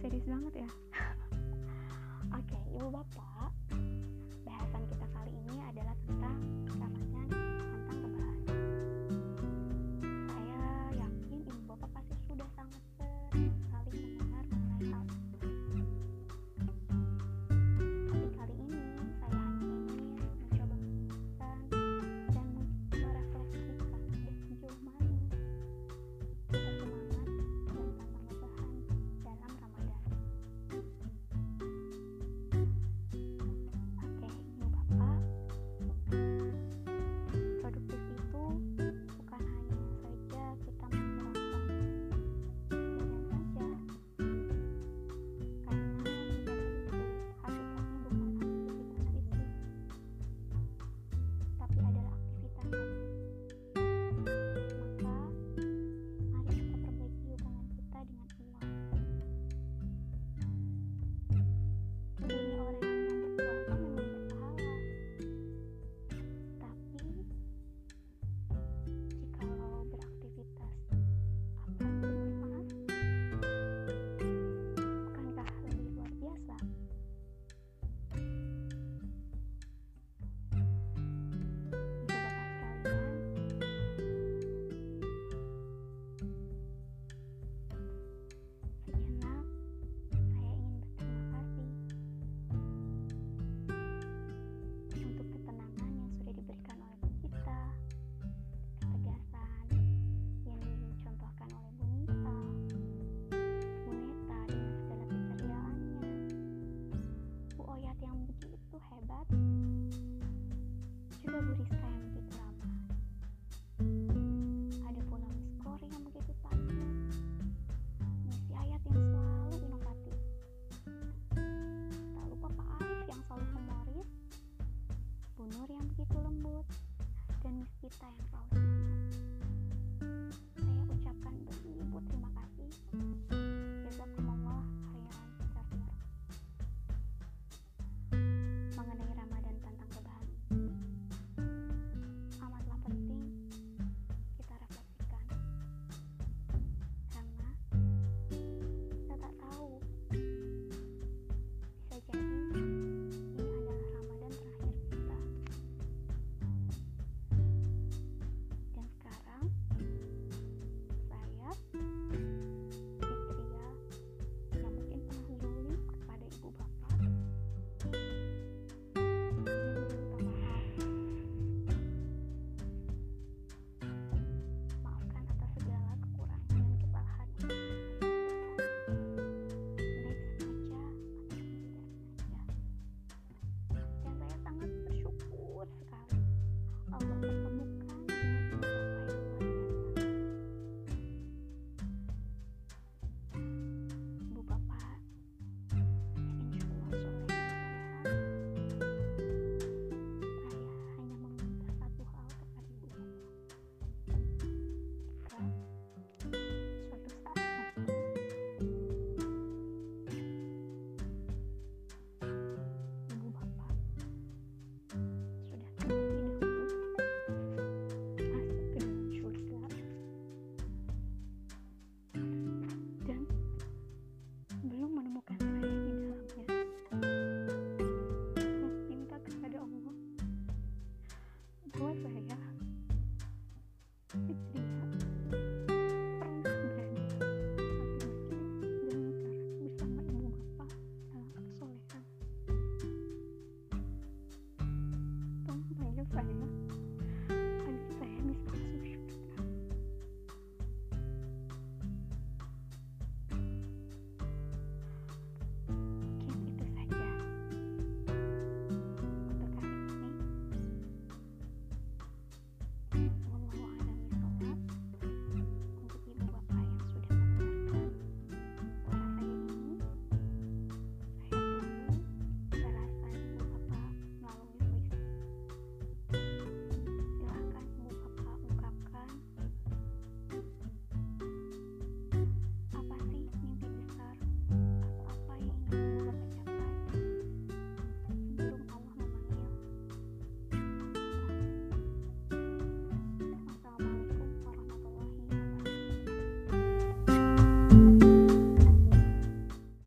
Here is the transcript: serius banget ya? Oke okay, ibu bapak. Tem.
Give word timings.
serius 0.00 0.26
banget 0.28 0.66
ya? 0.66 0.70
Oke 2.36 2.52
okay, 2.52 2.62
ibu 2.76 2.88
bapak. 2.92 3.39
Tem. 127.98 128.59